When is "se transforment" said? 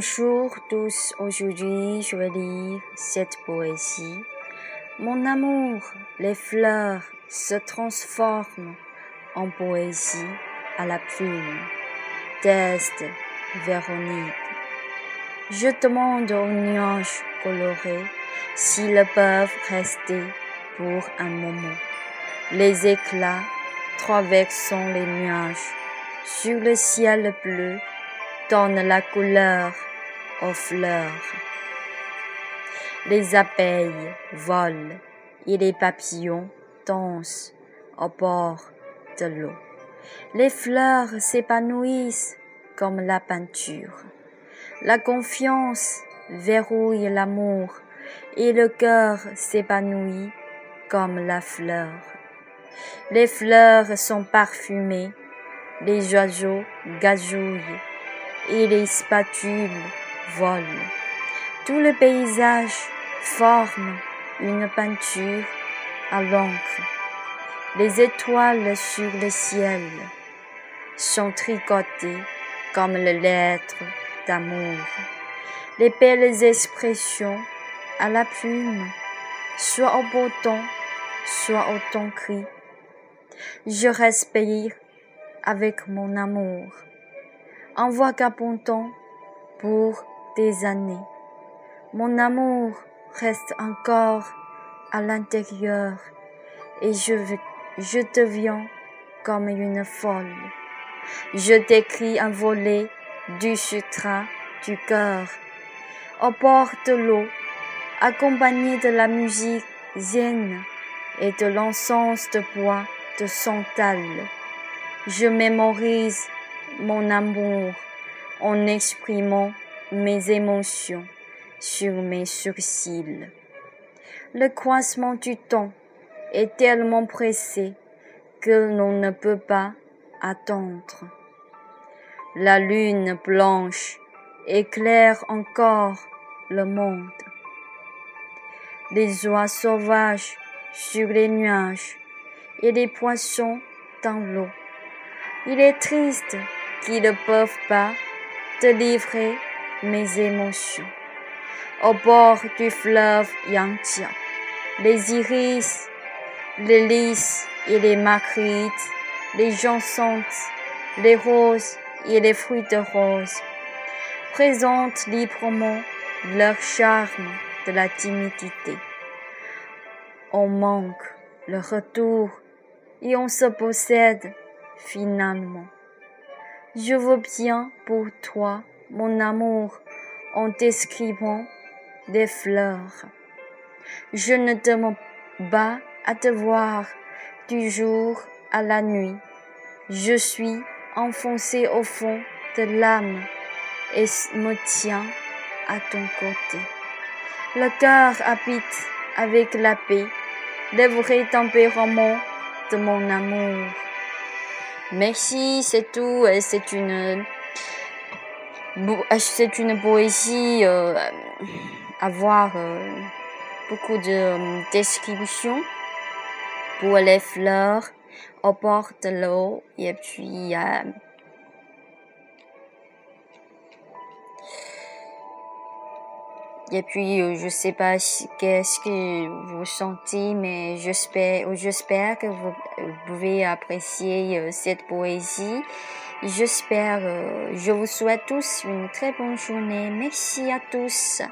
7.28-8.76